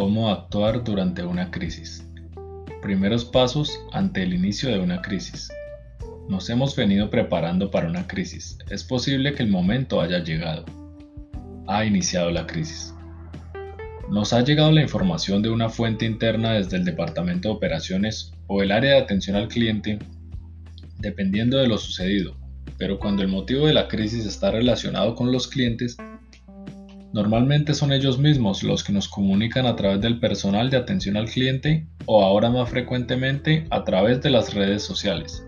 [0.00, 2.08] Cómo actuar durante una crisis.
[2.80, 5.50] Primeros pasos ante el inicio de una crisis.
[6.26, 8.56] Nos hemos venido preparando para una crisis.
[8.70, 10.64] Es posible que el momento haya llegado.
[11.66, 12.94] Ha iniciado la crisis.
[14.08, 18.62] Nos ha llegado la información de una fuente interna desde el Departamento de Operaciones o
[18.62, 19.98] el área de atención al cliente,
[20.96, 22.38] dependiendo de lo sucedido,
[22.78, 25.98] pero cuando el motivo de la crisis está relacionado con los clientes,
[27.12, 31.28] Normalmente son ellos mismos los que nos comunican a través del personal de atención al
[31.28, 35.44] cliente o ahora más frecuentemente a través de las redes sociales.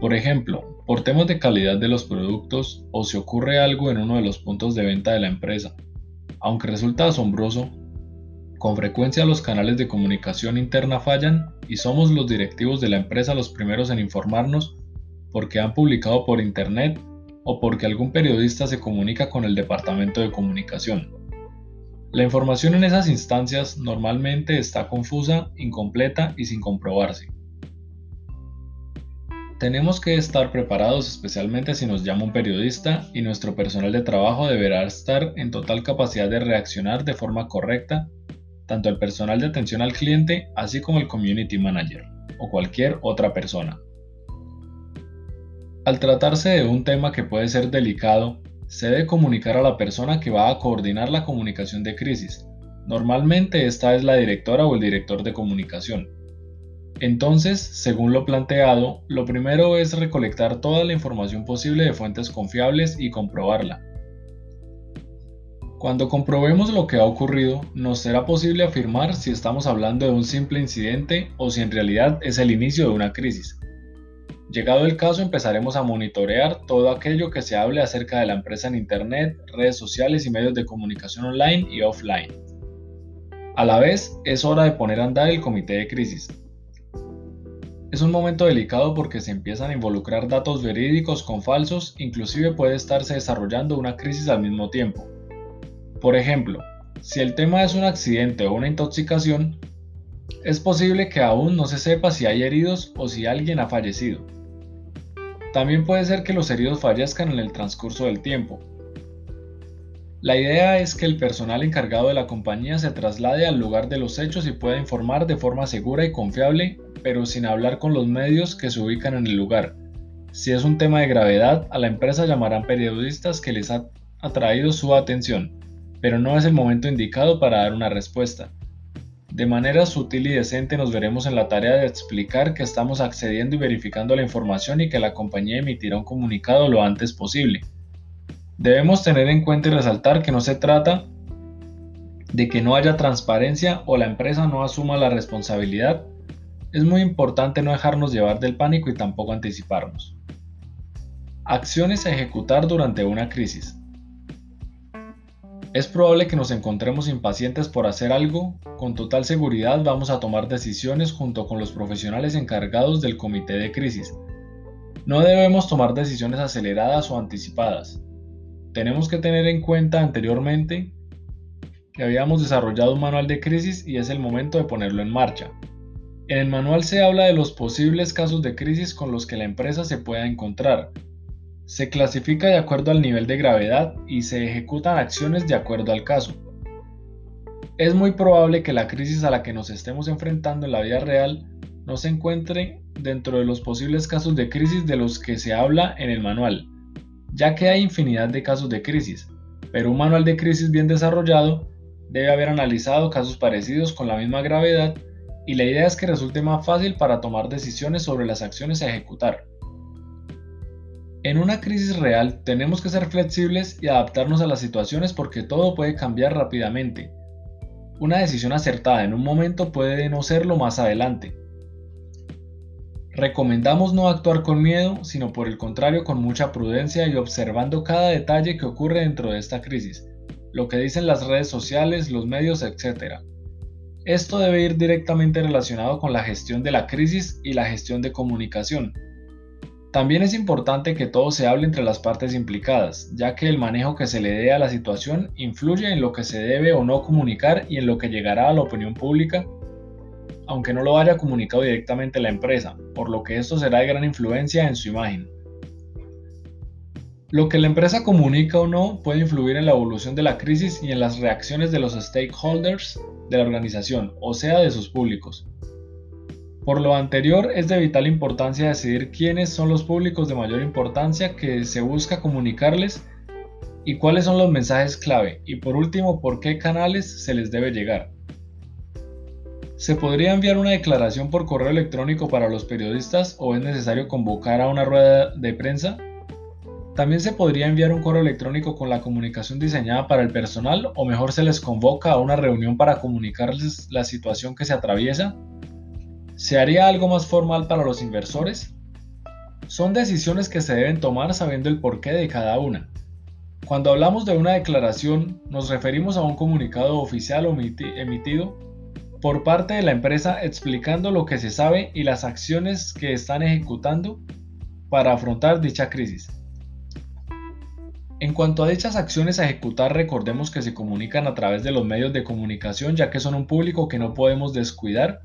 [0.00, 4.16] Por ejemplo, por temas de calidad de los productos o si ocurre algo en uno
[4.16, 5.76] de los puntos de venta de la empresa.
[6.40, 7.68] Aunque resulta asombroso,
[8.58, 13.34] con frecuencia los canales de comunicación interna fallan y somos los directivos de la empresa
[13.34, 14.76] los primeros en informarnos
[15.32, 16.98] porque han publicado por internet
[17.44, 21.10] o porque algún periodista se comunica con el departamento de comunicación.
[22.12, 27.28] La información en esas instancias normalmente está confusa, incompleta y sin comprobarse.
[29.58, 34.48] Tenemos que estar preparados especialmente si nos llama un periodista y nuestro personal de trabajo
[34.48, 38.08] deberá estar en total capacidad de reaccionar de forma correcta,
[38.66, 42.04] tanto el personal de atención al cliente así como el community manager
[42.40, 43.78] o cualquier otra persona.
[45.84, 48.38] Al tratarse de un tema que puede ser delicado,
[48.68, 52.46] se debe comunicar a la persona que va a coordinar la comunicación de crisis.
[52.86, 56.08] Normalmente esta es la directora o el director de comunicación.
[57.00, 62.96] Entonces, según lo planteado, lo primero es recolectar toda la información posible de fuentes confiables
[63.00, 63.82] y comprobarla.
[65.80, 70.22] Cuando comprobemos lo que ha ocurrido, nos será posible afirmar si estamos hablando de un
[70.22, 73.58] simple incidente o si en realidad es el inicio de una crisis.
[74.52, 78.68] Llegado el caso, empezaremos a monitorear todo aquello que se hable acerca de la empresa
[78.68, 82.30] en Internet, redes sociales y medios de comunicación online y offline.
[83.56, 86.28] A la vez, es hora de poner a andar el comité de crisis.
[87.90, 92.74] Es un momento delicado porque se empiezan a involucrar datos verídicos con falsos, inclusive puede
[92.74, 95.08] estarse desarrollando una crisis al mismo tiempo.
[95.98, 96.58] Por ejemplo,
[97.00, 99.58] si el tema es un accidente o una intoxicación,
[100.44, 104.20] es posible que aún no se sepa si hay heridos o si alguien ha fallecido.
[105.52, 108.58] También puede ser que los heridos fallezcan en el transcurso del tiempo.
[110.22, 113.98] La idea es que el personal encargado de la compañía se traslade al lugar de
[113.98, 118.06] los hechos y pueda informar de forma segura y confiable, pero sin hablar con los
[118.06, 119.74] medios que se ubican en el lugar.
[120.30, 123.84] Si es un tema de gravedad, a la empresa llamarán periodistas que les ha
[124.20, 125.52] atraído su atención,
[126.00, 128.52] pero no es el momento indicado para dar una respuesta.
[129.32, 133.56] De manera sutil y decente nos veremos en la tarea de explicar que estamos accediendo
[133.56, 137.62] y verificando la información y que la compañía emitirá un comunicado lo antes posible.
[138.58, 141.06] Debemos tener en cuenta y resaltar que no se trata
[142.30, 146.02] de que no haya transparencia o la empresa no asuma la responsabilidad.
[146.74, 150.14] Es muy importante no dejarnos llevar del pánico y tampoco anticiparnos.
[151.46, 153.78] Acciones a ejecutar durante una crisis.
[155.74, 160.46] Es probable que nos encontremos impacientes por hacer algo, con total seguridad vamos a tomar
[160.46, 164.12] decisiones junto con los profesionales encargados del comité de crisis.
[165.06, 168.02] No debemos tomar decisiones aceleradas o anticipadas.
[168.74, 170.92] Tenemos que tener en cuenta anteriormente
[171.94, 175.52] que habíamos desarrollado un manual de crisis y es el momento de ponerlo en marcha.
[176.28, 179.44] En el manual se habla de los posibles casos de crisis con los que la
[179.44, 180.90] empresa se pueda encontrar,
[181.72, 186.04] se clasifica de acuerdo al nivel de gravedad y se ejecutan acciones de acuerdo al
[186.04, 186.34] caso.
[187.78, 190.98] Es muy probable que la crisis a la que nos estemos enfrentando en la vida
[190.98, 191.48] real
[191.86, 195.94] no se encuentre dentro de los posibles casos de crisis de los que se habla
[195.96, 196.68] en el manual,
[197.32, 199.26] ya que hay infinidad de casos de crisis,
[199.72, 201.70] pero un manual de crisis bien desarrollado
[202.10, 204.94] debe haber analizado casos parecidos con la misma gravedad
[205.46, 208.90] y la idea es que resulte más fácil para tomar decisiones sobre las acciones a
[208.90, 209.46] ejecutar.
[211.24, 215.76] En una crisis real tenemos que ser flexibles y adaptarnos a las situaciones porque todo
[215.76, 217.12] puede cambiar rápidamente.
[218.00, 221.32] Una decisión acertada en un momento puede no serlo más adelante.
[223.10, 228.08] Recomendamos no actuar con miedo, sino por el contrario con mucha prudencia y observando cada
[228.08, 230.04] detalle que ocurre dentro de esta crisis,
[230.52, 233.20] lo que dicen las redes sociales, los medios, etc.
[234.06, 238.10] Esto debe ir directamente relacionado con la gestión de la crisis y la gestión de
[238.10, 238.92] comunicación,
[239.92, 243.94] también es importante que todo se hable entre las partes implicadas, ya que el manejo
[243.94, 247.02] que se le dé a la situación influye en lo que se debe o no
[247.02, 249.44] comunicar y en lo que llegará a la opinión pública,
[250.46, 254.02] aunque no lo haya comunicado directamente la empresa, por lo que esto será de gran
[254.02, 255.28] influencia en su imagen.
[257.30, 260.82] Lo que la empresa comunica o no puede influir en la evolución de la crisis
[260.82, 262.98] y en las reacciones de los stakeholders
[263.28, 265.46] de la organización, o sea, de sus públicos.
[266.64, 271.34] Por lo anterior, es de vital importancia decidir quiénes son los públicos de mayor importancia
[271.34, 273.04] que se busca comunicarles
[273.84, 277.72] y cuáles son los mensajes clave y por último por qué canales se les debe
[277.72, 278.12] llegar.
[279.74, 284.60] ¿Se podría enviar una declaración por correo electrónico para los periodistas o es necesario convocar
[284.60, 285.96] a una rueda de prensa?
[286.94, 291.04] También se podría enviar un correo electrónico con la comunicación diseñada para el personal o
[291.04, 295.34] mejor se les convoca a una reunión para comunicarles la situación que se atraviesa.
[296.42, 298.74] ¿Se haría algo más formal para los inversores?
[299.68, 302.90] Son decisiones que se deben tomar sabiendo el porqué de cada una.
[303.64, 308.58] Cuando hablamos de una declaración, nos referimos a un comunicado oficial emitido
[309.20, 313.44] por parte de la empresa explicando lo que se sabe y las acciones que están
[313.44, 314.18] ejecutando
[314.88, 316.28] para afrontar dicha crisis.
[318.18, 321.84] En cuanto a dichas acciones a ejecutar, recordemos que se comunican a través de los
[321.84, 325.20] medios de comunicación ya que son un público que no podemos descuidar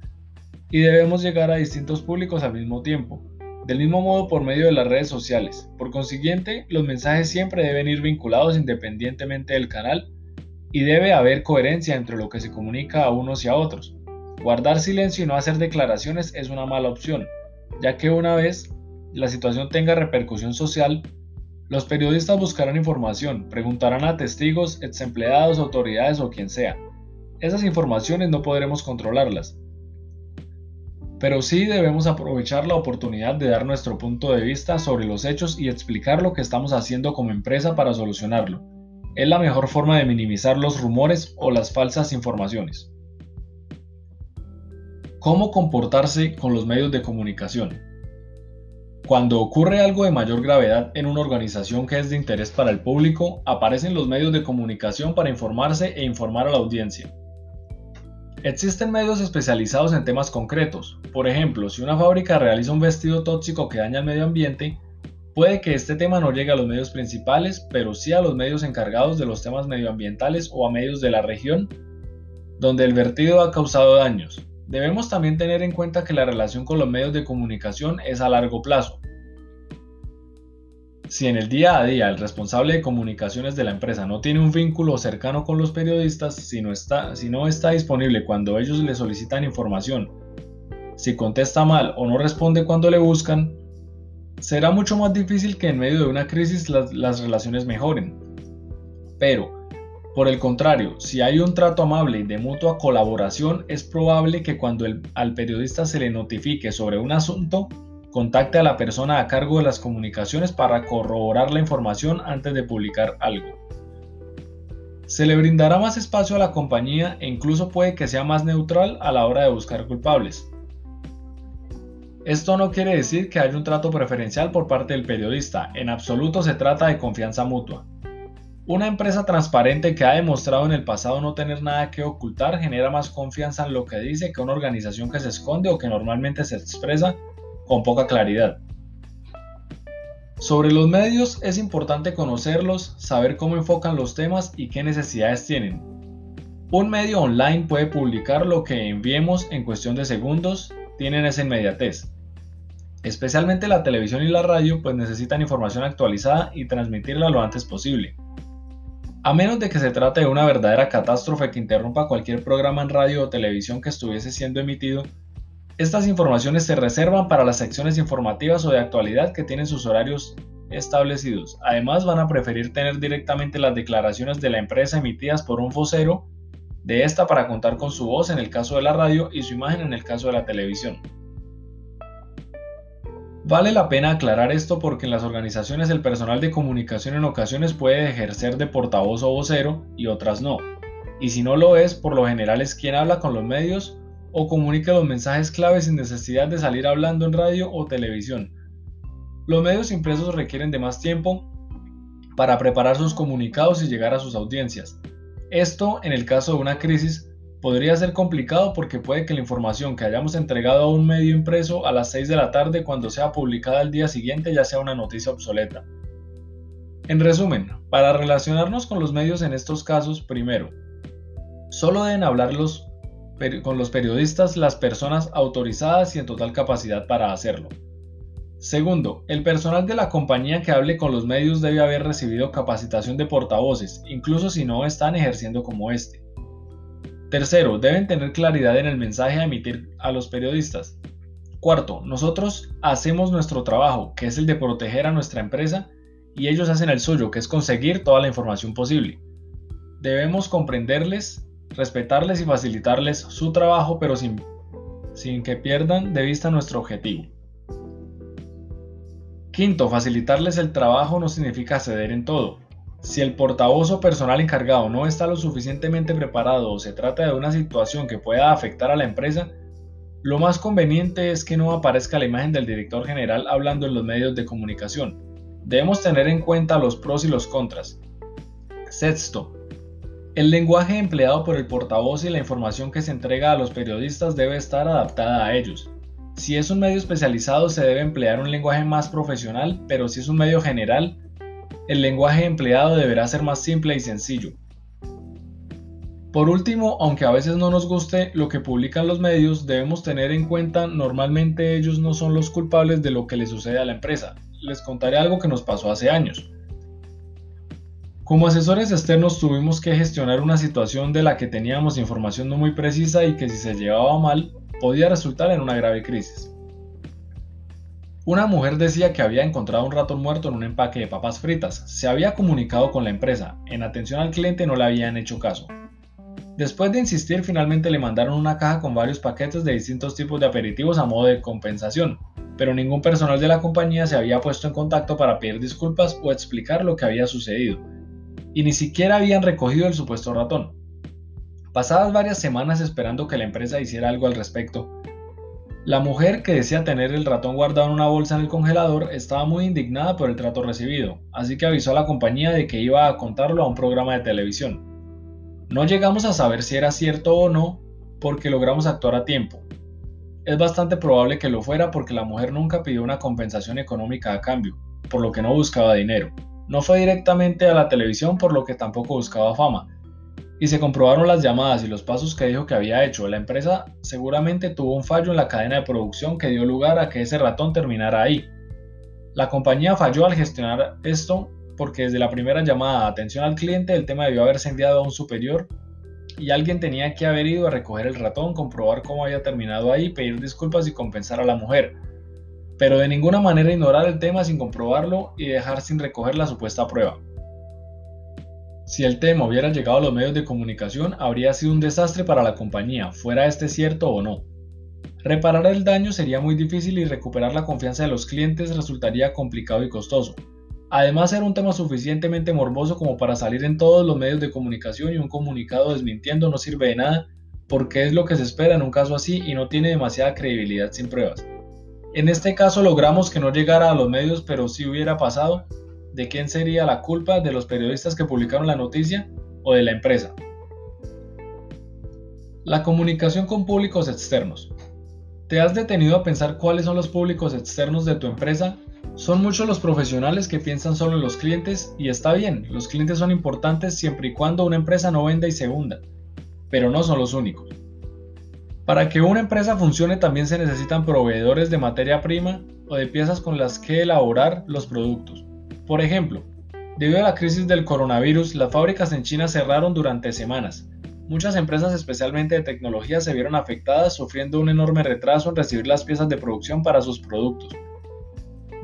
[0.69, 3.23] y debemos llegar a distintos públicos al mismo tiempo,
[3.65, 5.69] del mismo modo por medio de las redes sociales.
[5.77, 10.11] Por consiguiente, los mensajes siempre deben ir vinculados independientemente del canal
[10.71, 13.95] y debe haber coherencia entre lo que se comunica a unos y a otros.
[14.41, 17.25] Guardar silencio y no hacer declaraciones es una mala opción,
[17.81, 18.69] ya que una vez
[19.13, 21.01] la situación tenga repercusión social,
[21.69, 26.77] los periodistas buscarán información, preguntarán a testigos, ex empleados, autoridades o quien sea.
[27.39, 29.57] Esas informaciones no podremos controlarlas,
[31.19, 35.59] pero sí debemos aprovechar la oportunidad de dar nuestro punto de vista sobre los hechos
[35.59, 38.61] y explicar lo que estamos haciendo como empresa para solucionarlo.
[39.15, 42.91] Es la mejor forma de minimizar los rumores o las falsas informaciones.
[45.19, 47.81] ¿Cómo comportarse con los medios de comunicación?
[49.07, 52.81] Cuando ocurre algo de mayor gravedad en una organización que es de interés para el
[52.81, 57.11] público, aparecen los medios de comunicación para informarse e informar a la audiencia.
[58.47, 60.97] Existen medios especializados en temas concretos.
[61.11, 64.79] Por ejemplo, si una fábrica realiza un vestido tóxico que daña el medio ambiente,
[65.35, 68.63] puede que este tema no llegue a los medios principales, pero sí a los medios
[68.63, 71.67] encargados de los temas medioambientales o a medios de la región
[72.57, 74.41] donde el vertido ha causado daños.
[74.67, 78.29] Debemos también tener en cuenta que la relación con los medios de comunicación es a
[78.29, 79.01] largo plazo.
[81.09, 84.41] Si en el día a día el responsable de comunicaciones de la empresa no tiene
[84.41, 88.79] un vínculo cercano con los periodistas, si no está, si no está disponible cuando ellos
[88.79, 90.11] le solicitan información,
[90.97, 93.55] si contesta mal o no responde cuando le buscan,
[94.41, 98.19] será mucho más difícil que en medio de una crisis las, las relaciones mejoren.
[99.17, 99.69] Pero,
[100.13, 104.57] por el contrario, si hay un trato amable y de mutua colaboración, es probable que
[104.57, 107.69] cuando el, al periodista se le notifique sobre un asunto,
[108.11, 112.63] Contacte a la persona a cargo de las comunicaciones para corroborar la información antes de
[112.63, 113.67] publicar algo.
[115.07, 118.97] Se le brindará más espacio a la compañía e incluso puede que sea más neutral
[119.01, 120.49] a la hora de buscar culpables.
[122.25, 126.43] Esto no quiere decir que haya un trato preferencial por parte del periodista, en absoluto
[126.43, 127.85] se trata de confianza mutua.
[128.65, 132.89] Una empresa transparente que ha demostrado en el pasado no tener nada que ocultar genera
[132.89, 136.43] más confianza en lo que dice que una organización que se esconde o que normalmente
[136.43, 137.15] se expresa
[137.67, 138.57] con poca claridad.
[140.39, 145.81] Sobre los medios es importante conocerlos, saber cómo enfocan los temas y qué necesidades tienen.
[146.71, 152.11] Un medio online puede publicar lo que enviemos en cuestión de segundos, tienen esa inmediatez.
[153.03, 158.15] Especialmente la televisión y la radio pues necesitan información actualizada y transmitirla lo antes posible.
[159.23, 162.89] A menos de que se trate de una verdadera catástrofe que interrumpa cualquier programa en
[162.89, 165.03] radio o televisión que estuviese siendo emitido,
[165.77, 170.35] estas informaciones se reservan para las secciones informativas o de actualidad que tienen sus horarios
[170.71, 171.59] establecidos.
[171.61, 176.25] Además van a preferir tener directamente las declaraciones de la empresa emitidas por un vocero
[176.83, 179.53] de esta para contar con su voz en el caso de la radio y su
[179.53, 180.97] imagen en el caso de la televisión.
[183.43, 187.73] Vale la pena aclarar esto porque en las organizaciones el personal de comunicación en ocasiones
[187.73, 190.57] puede ejercer de portavoz o vocero y otras no.
[191.21, 193.97] Y si no lo es, por lo general es quien habla con los medios
[194.39, 198.53] o comunique los mensajes clave sin necesidad de salir hablando en radio o televisión.
[199.47, 201.51] Los medios impresos requieren de más tiempo
[202.35, 205.01] para preparar sus comunicados y llegar a sus audiencias.
[205.49, 209.95] Esto, en el caso de una crisis, podría ser complicado porque puede que la información
[209.95, 213.31] que hayamos entregado a un medio impreso a las 6 de la tarde cuando sea
[213.31, 215.83] publicada al día siguiente ya sea una noticia obsoleta.
[217.07, 220.69] En resumen, para relacionarnos con los medios en estos casos, primero,
[221.71, 222.87] solo deben hablar los
[223.63, 227.69] con los periodistas las personas autorizadas y en total capacidad para hacerlo.
[228.59, 233.15] Segundo, el personal de la compañía que hable con los medios debe haber recibido capacitación
[233.15, 236.23] de portavoces, incluso si no están ejerciendo como este.
[237.29, 240.97] Tercero, deben tener claridad en el mensaje a emitir a los periodistas.
[241.59, 245.89] Cuarto, nosotros hacemos nuestro trabajo, que es el de proteger a nuestra empresa,
[246.35, 249.19] y ellos hacen el suyo, que es conseguir toda la información posible.
[250.01, 251.46] Debemos comprenderles,
[251.77, 254.43] respetarles y facilitarles su trabajo, pero sin,
[255.13, 257.25] sin que pierdan de vista nuestro objetivo.
[259.51, 262.59] Quinto, facilitarles el trabajo no significa ceder en todo.
[263.01, 267.33] Si el portavoz o personal encargado no está lo suficientemente preparado o se trata de
[267.33, 269.49] una situación que pueda afectar a la empresa,
[270.23, 274.03] lo más conveniente es que no aparezca la imagen del director general hablando en los
[274.03, 275.23] medios de comunicación.
[275.63, 277.99] Debemos tener en cuenta los pros y los contras.
[278.89, 279.56] Sexto,
[280.37, 284.35] el lenguaje empleado por el portavoz y la información que se entrega a los periodistas
[284.35, 285.89] debe estar adaptada a ellos.
[286.35, 290.27] Si es un medio especializado se debe emplear un lenguaje más profesional, pero si es
[290.27, 291.17] un medio general,
[291.87, 294.51] el lenguaje empleado deberá ser más simple y sencillo.
[296.31, 300.31] Por último, aunque a veces no nos guste lo que publican los medios, debemos tener
[300.31, 303.93] en cuenta normalmente ellos no son los culpables de lo que le sucede a la
[303.93, 304.35] empresa.
[304.61, 306.47] Les contaré algo que nos pasó hace años.
[308.27, 312.71] Como asesores externos tuvimos que gestionar una situación de la que teníamos información no muy
[312.71, 316.53] precisa y que si se llevaba mal podía resultar en una grave crisis.
[318.25, 321.85] Una mujer decía que había encontrado un ratón muerto en un empaque de papas fritas.
[321.87, 323.55] Se había comunicado con la empresa.
[323.65, 325.65] En atención al cliente no le habían hecho caso.
[326.57, 330.47] Después de insistir, finalmente le mandaron una caja con varios paquetes de distintos tipos de
[330.47, 332.19] aperitivos a modo de compensación,
[332.57, 336.33] pero ningún personal de la compañía se había puesto en contacto para pedir disculpas o
[336.33, 337.79] explicar lo que había sucedido,
[338.53, 340.73] y ni siquiera habían recogido el supuesto ratón.
[341.73, 344.89] Pasadas varias semanas esperando que la empresa hiciera algo al respecto,
[345.87, 349.45] la mujer que decía tener el ratón guardado en una bolsa en el congelador estaba
[349.45, 353.07] muy indignada por el trato recibido, así que avisó a la compañía de que iba
[353.07, 354.83] a contarlo a un programa de televisión.
[355.69, 357.79] No llegamos a saber si era cierto o no
[358.19, 359.61] porque logramos actuar a tiempo.
[360.43, 364.41] Es bastante probable que lo fuera porque la mujer nunca pidió una compensación económica a
[364.41, 364.75] cambio,
[365.09, 366.33] por lo que no buscaba dinero.
[366.67, 369.87] No fue directamente a la televisión por lo que tampoco buscaba fama,
[370.59, 373.27] y se comprobaron las llamadas y los pasos que dijo que había hecho.
[373.27, 377.09] La empresa seguramente tuvo un fallo en la cadena de producción que dio lugar a
[377.09, 378.45] que ese ratón terminara ahí.
[379.35, 383.93] La compañía falló al gestionar esto porque desde la primera llamada de atención al cliente
[383.93, 385.67] el tema debió haberse enviado a un superior
[386.39, 390.09] y alguien tenía que haber ido a recoger el ratón, comprobar cómo había terminado ahí,
[390.09, 391.95] pedir disculpas y compensar a la mujer.
[392.77, 396.87] Pero de ninguna manera ignorar el tema sin comprobarlo y dejar sin recoger la supuesta
[396.87, 397.19] prueba.
[398.85, 402.41] Si el tema hubiera llegado a los medios de comunicación, habría sido un desastre para
[402.41, 404.43] la compañía, fuera este cierto o no.
[405.23, 409.83] Reparar el daño sería muy difícil y recuperar la confianza de los clientes resultaría complicado
[409.83, 410.35] y costoso.
[410.89, 415.11] Además era un tema suficientemente morboso como para salir en todos los medios de comunicación
[415.11, 417.27] y un comunicado desmintiendo no sirve de nada
[417.67, 420.93] porque es lo que se espera en un caso así y no tiene demasiada credibilidad
[420.93, 421.45] sin pruebas.
[422.17, 425.65] En este caso logramos que no llegara a los medios pero si hubiera pasado,
[426.13, 429.29] de quién sería la culpa de los periodistas que publicaron la noticia
[429.61, 430.33] o de la empresa.
[432.63, 434.73] La comunicación con públicos externos.
[435.47, 438.79] ¿Te has detenido a pensar cuáles son los públicos externos de tu empresa?
[439.13, 443.19] Son muchos los profesionales que piensan solo en los clientes y está bien, los clientes
[443.19, 445.99] son importantes siempre y cuando una empresa no venda y se hunda,
[446.71, 447.69] pero no son los únicos.
[448.87, 453.41] Para que una empresa funcione también se necesitan proveedores de materia prima o de piezas
[453.41, 455.43] con las que elaborar los productos.
[455.85, 456.45] Por ejemplo,
[456.97, 460.87] debido a la crisis del coronavirus, las fábricas en China cerraron durante semanas.
[461.27, 466.05] Muchas empresas, especialmente de tecnología, se vieron afectadas, sufriendo un enorme retraso en recibir las
[466.05, 467.75] piezas de producción para sus productos.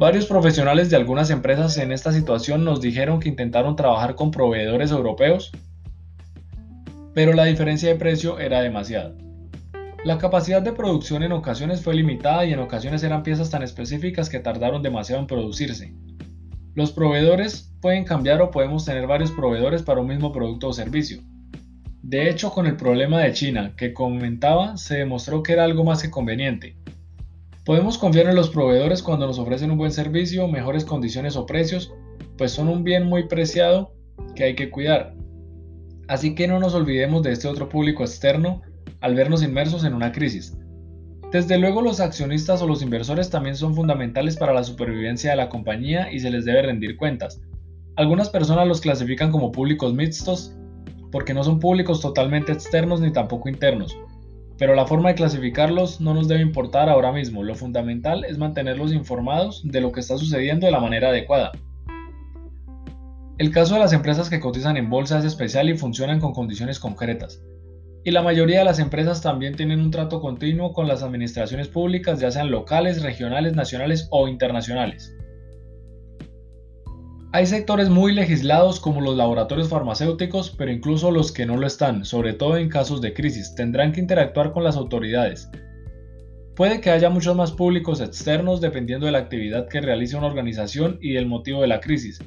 [0.02, 4.92] Varios profesionales de algunas empresas en esta situación nos dijeron que intentaron trabajar con proveedores
[4.92, 5.54] europeos,
[7.14, 9.14] pero la diferencia de precio era demasiada.
[10.04, 14.30] La capacidad de producción en ocasiones fue limitada y en ocasiones eran piezas tan específicas
[14.30, 15.96] que tardaron demasiado en producirse.
[16.76, 21.22] Los proveedores pueden cambiar o podemos tener varios proveedores para un mismo producto o servicio.
[22.02, 26.02] De hecho, con el problema de China que comentaba, se demostró que era algo más
[26.02, 26.76] que conveniente.
[27.64, 31.94] Podemos confiar en los proveedores cuando nos ofrecen un buen servicio, mejores condiciones o precios,
[32.38, 33.94] pues son un bien muy preciado
[34.36, 35.16] que hay que cuidar.
[36.10, 38.64] Así que no nos olvidemos de este otro público externo
[39.04, 40.58] al vernos inmersos en una crisis.
[41.32, 45.50] Desde luego los accionistas o los inversores también son fundamentales para la supervivencia de la
[45.50, 47.42] compañía y se les debe rendir cuentas.
[47.98, 50.56] Algunas personas los clasifican como públicos mixtos
[51.12, 53.96] porque no son públicos totalmente externos ni tampoco internos,
[54.58, 58.94] pero la forma de clasificarlos no nos debe importar ahora mismo, lo fundamental es mantenerlos
[58.94, 61.52] informados de lo que está sucediendo de la manera adecuada.
[63.38, 66.80] El caso de las empresas que cotizan en bolsa es especial y funcionan con condiciones
[66.80, 67.42] concretas.
[68.04, 72.20] Y la mayoría de las empresas también tienen un trato continuo con las administraciones públicas,
[72.20, 75.16] ya sean locales, regionales, nacionales o internacionales.
[77.32, 82.06] Hay sectores muy legislados como los laboratorios farmacéuticos, pero incluso los que no lo están,
[82.06, 85.50] sobre todo en casos de crisis, tendrán que interactuar con las autoridades.
[86.56, 91.00] Puede que haya muchos más públicos externos dependiendo de la actividad que realice una organización
[91.02, 92.20] y del motivo de la crisis,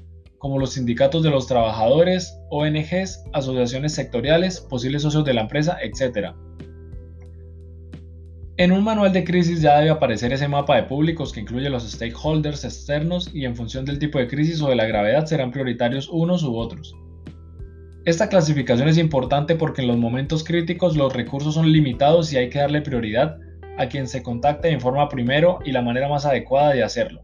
[0.46, 6.36] como los sindicatos de los trabajadores, ONGs, asociaciones sectoriales, posibles socios de la empresa, etc.
[8.56, 11.82] En un manual de crisis ya debe aparecer ese mapa de públicos que incluye los
[11.90, 16.08] stakeholders externos y en función del tipo de crisis o de la gravedad serán prioritarios
[16.08, 16.94] unos u otros.
[18.04, 22.50] Esta clasificación es importante porque en los momentos críticos los recursos son limitados y hay
[22.50, 23.36] que darle prioridad
[23.78, 27.20] a quien se contacte e informa primero y la manera más adecuada de hacerlo.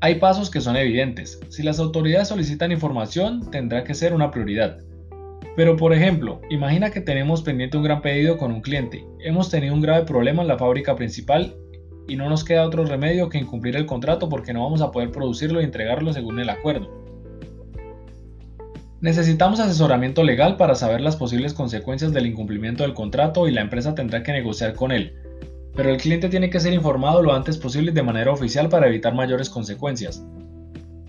[0.00, 1.40] Hay pasos que son evidentes.
[1.48, 4.78] Si las autoridades solicitan información, tendrá que ser una prioridad.
[5.56, 9.04] Pero por ejemplo, imagina que tenemos pendiente un gran pedido con un cliente.
[9.18, 11.56] Hemos tenido un grave problema en la fábrica principal
[12.06, 15.10] y no nos queda otro remedio que incumplir el contrato porque no vamos a poder
[15.10, 16.88] producirlo y entregarlo según el acuerdo.
[19.00, 23.96] Necesitamos asesoramiento legal para saber las posibles consecuencias del incumplimiento del contrato y la empresa
[23.96, 25.16] tendrá que negociar con él,
[25.78, 29.14] pero el cliente tiene que ser informado lo antes posible de manera oficial para evitar
[29.14, 30.26] mayores consecuencias.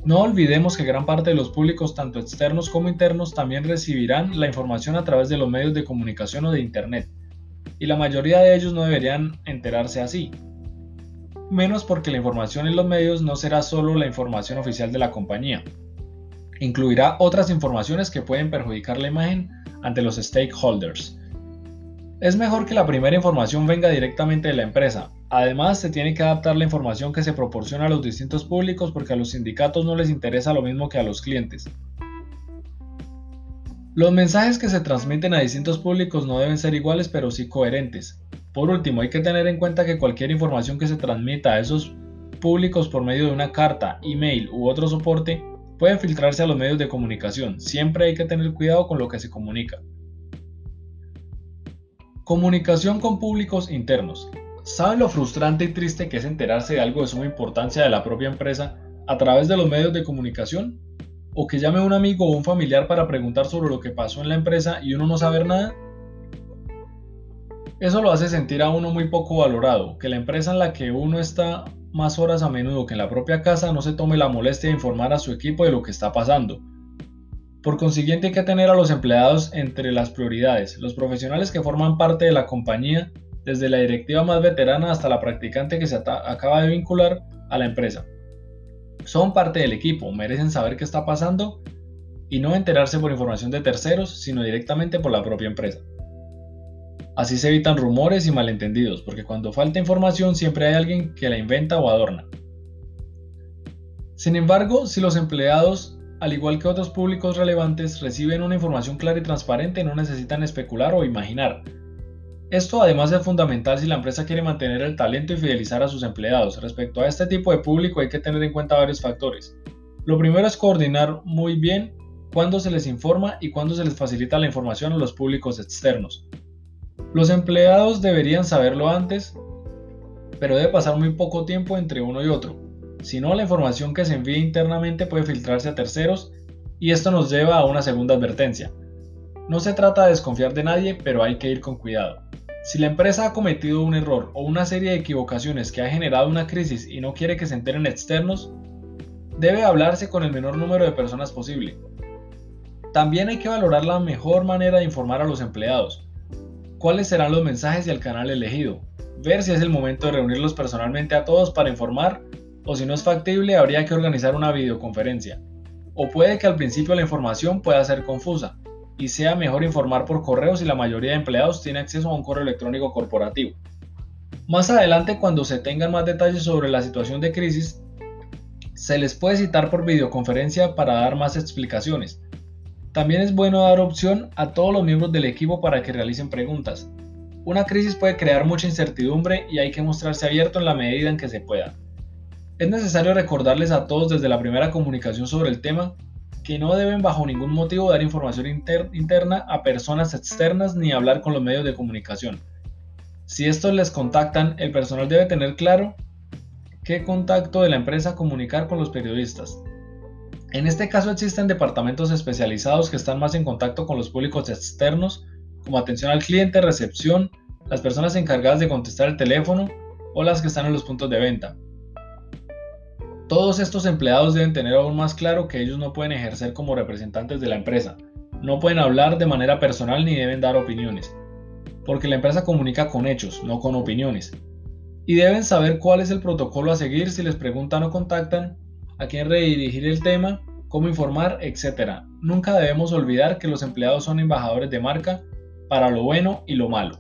[0.06, 4.46] No olvidemos que gran parte de los públicos, tanto externos como internos, también recibirán la
[4.46, 7.10] información a través de los medios de comunicación o de Internet,
[7.80, 10.30] y la mayoría de ellos no deberían enterarse así.
[11.50, 15.10] Menos porque la información en los medios no será solo la información oficial de la
[15.10, 15.64] compañía.
[16.60, 19.50] Incluirá otras informaciones que pueden perjudicar la imagen
[19.82, 21.19] ante los stakeholders.
[22.22, 26.24] Es mejor que la primera información venga directamente de la empresa, Además, se tiene que
[26.24, 29.96] adaptar la información que se proporciona a los distintos públicos porque a los sindicatos no
[29.96, 31.70] les interesa lo mismo que a los clientes.
[33.94, 38.20] Los mensajes que se transmiten a distintos públicos no deben ser iguales pero sí coherentes.
[38.53, 41.96] Por último, hay que tener en cuenta que cualquier información que se transmita a esos
[42.42, 45.44] públicos por medio de una carta, email u otro soporte
[45.77, 47.60] puede filtrarse a los medios de comunicación.
[47.60, 49.79] Siempre hay que tener cuidado con lo que se comunica.
[52.29, 54.29] Comunicación con públicos internos.
[54.61, 58.03] ¿Saben lo frustrante y triste que es enterarse de algo de suma importancia de la
[58.03, 60.79] propia empresa a través de los medios de comunicación?
[61.33, 64.29] ¿O que llame un amigo o un familiar para preguntar sobre lo que pasó en
[64.29, 65.74] la empresa y uno no saber nada?
[67.79, 70.92] Eso lo hace sentir a uno muy poco valorado, que la empresa en la que
[70.92, 74.29] uno está más horas a menudo que en la propia casa no se tome la
[74.29, 76.61] molestia de informar a su equipo de lo que está pasando.
[77.61, 80.77] Por consiguiente hay que tener a los empleados entre las prioridades.
[80.77, 83.11] Los profesionales que forman parte de la compañía
[83.43, 87.65] desde la directiva más veterana hasta la practicante que se acaba de vincular a la
[87.65, 88.05] empresa.
[89.03, 91.61] Son parte del equipo, merecen saber qué está pasando
[92.29, 95.79] y no enterarse por información de terceros, sino directamente por la propia empresa.
[97.17, 101.37] Así se evitan rumores y malentendidos, porque cuando falta información siempre hay alguien que la
[101.37, 102.25] inventa o adorna.
[104.15, 109.20] Sin embargo, si los empleados, al igual que otros públicos relevantes, reciben una información clara
[109.20, 111.64] y transparente, no necesitan especular o imaginar,
[112.51, 116.01] esto además es fundamental si la empresa quiere mantener el talento y fidelizar a sus
[116.01, 116.60] empleados.
[116.60, 119.55] Respecto a este tipo de público hay que tener en cuenta varios factores.
[120.05, 121.94] Lo primero es coordinar muy bien
[122.34, 126.25] cuándo se les informa y cuándo se les facilita la información a los públicos externos.
[127.14, 129.36] Los empleados deberían saberlo antes,
[130.40, 132.69] pero debe pasar muy poco tiempo entre uno y otro.
[133.01, 136.31] Si no, la información que se envía internamente puede filtrarse a terceros
[136.79, 138.72] y esto nos lleva a una segunda advertencia.
[139.48, 142.22] No se trata de desconfiar de nadie, pero hay que ir con cuidado.
[142.64, 146.27] Si la empresa ha cometido un error o una serie de equivocaciones que ha generado
[146.27, 148.51] una crisis y no quiere que se enteren externos,
[149.38, 151.77] debe hablarse con el menor número de personas posible.
[152.94, 156.07] También hay que valorar la mejor manera de informar a los empleados.
[156.77, 158.81] ¿Cuáles serán los mensajes y el canal elegido?
[159.24, 162.22] Ver si es el momento de reunirlos personalmente a todos para informar
[162.70, 165.42] o si no es factible habría que organizar una videoconferencia.
[165.96, 168.60] O puede que al principio la información pueda ser confusa
[169.00, 172.22] y sea mejor informar por correo si la mayoría de empleados tiene acceso a un
[172.22, 173.58] correo electrónico corporativo.
[174.48, 177.82] Más adelante, cuando se tengan más detalles sobre la situación de crisis,
[178.75, 182.22] se les puede citar por videoconferencia para dar más explicaciones.
[182.92, 186.88] También es bueno dar opción a todos los miembros del equipo para que realicen preguntas.
[187.46, 191.18] Una crisis puede crear mucha incertidumbre y hay que mostrarse abierto en la medida en
[191.18, 191.74] que se pueda.
[192.59, 195.95] Es necesario recordarles a todos desde la primera comunicación sobre el tema
[196.43, 198.48] que no deben bajo ningún motivo dar información
[198.91, 202.37] interna a personas externas ni hablar con los medios de comunicación.
[203.27, 205.95] Si estos les contactan, el personal debe tener claro
[206.83, 209.57] qué contacto de la empresa comunicar con los periodistas.
[210.51, 215.25] En este caso existen departamentos especializados que están más en contacto con los públicos externos
[215.63, 217.31] como atención al cliente, recepción,
[217.67, 219.69] las personas encargadas de contestar el teléfono
[220.13, 221.55] o las que están en los puntos de venta.
[223.29, 227.39] Todos estos empleados deben tener aún más claro que ellos no pueden ejercer como representantes
[227.39, 227.96] de la empresa,
[228.42, 231.15] no pueden hablar de manera personal ni deben dar opiniones,
[231.85, 234.35] porque la empresa comunica con hechos, no con opiniones.
[235.05, 238.57] Y deben saber cuál es el protocolo a seguir si les preguntan o contactan,
[238.98, 242.01] a quién redirigir el tema, cómo informar, etc.
[242.22, 245.22] Nunca debemos olvidar que los empleados son embajadores de marca
[245.68, 246.98] para lo bueno y lo malo.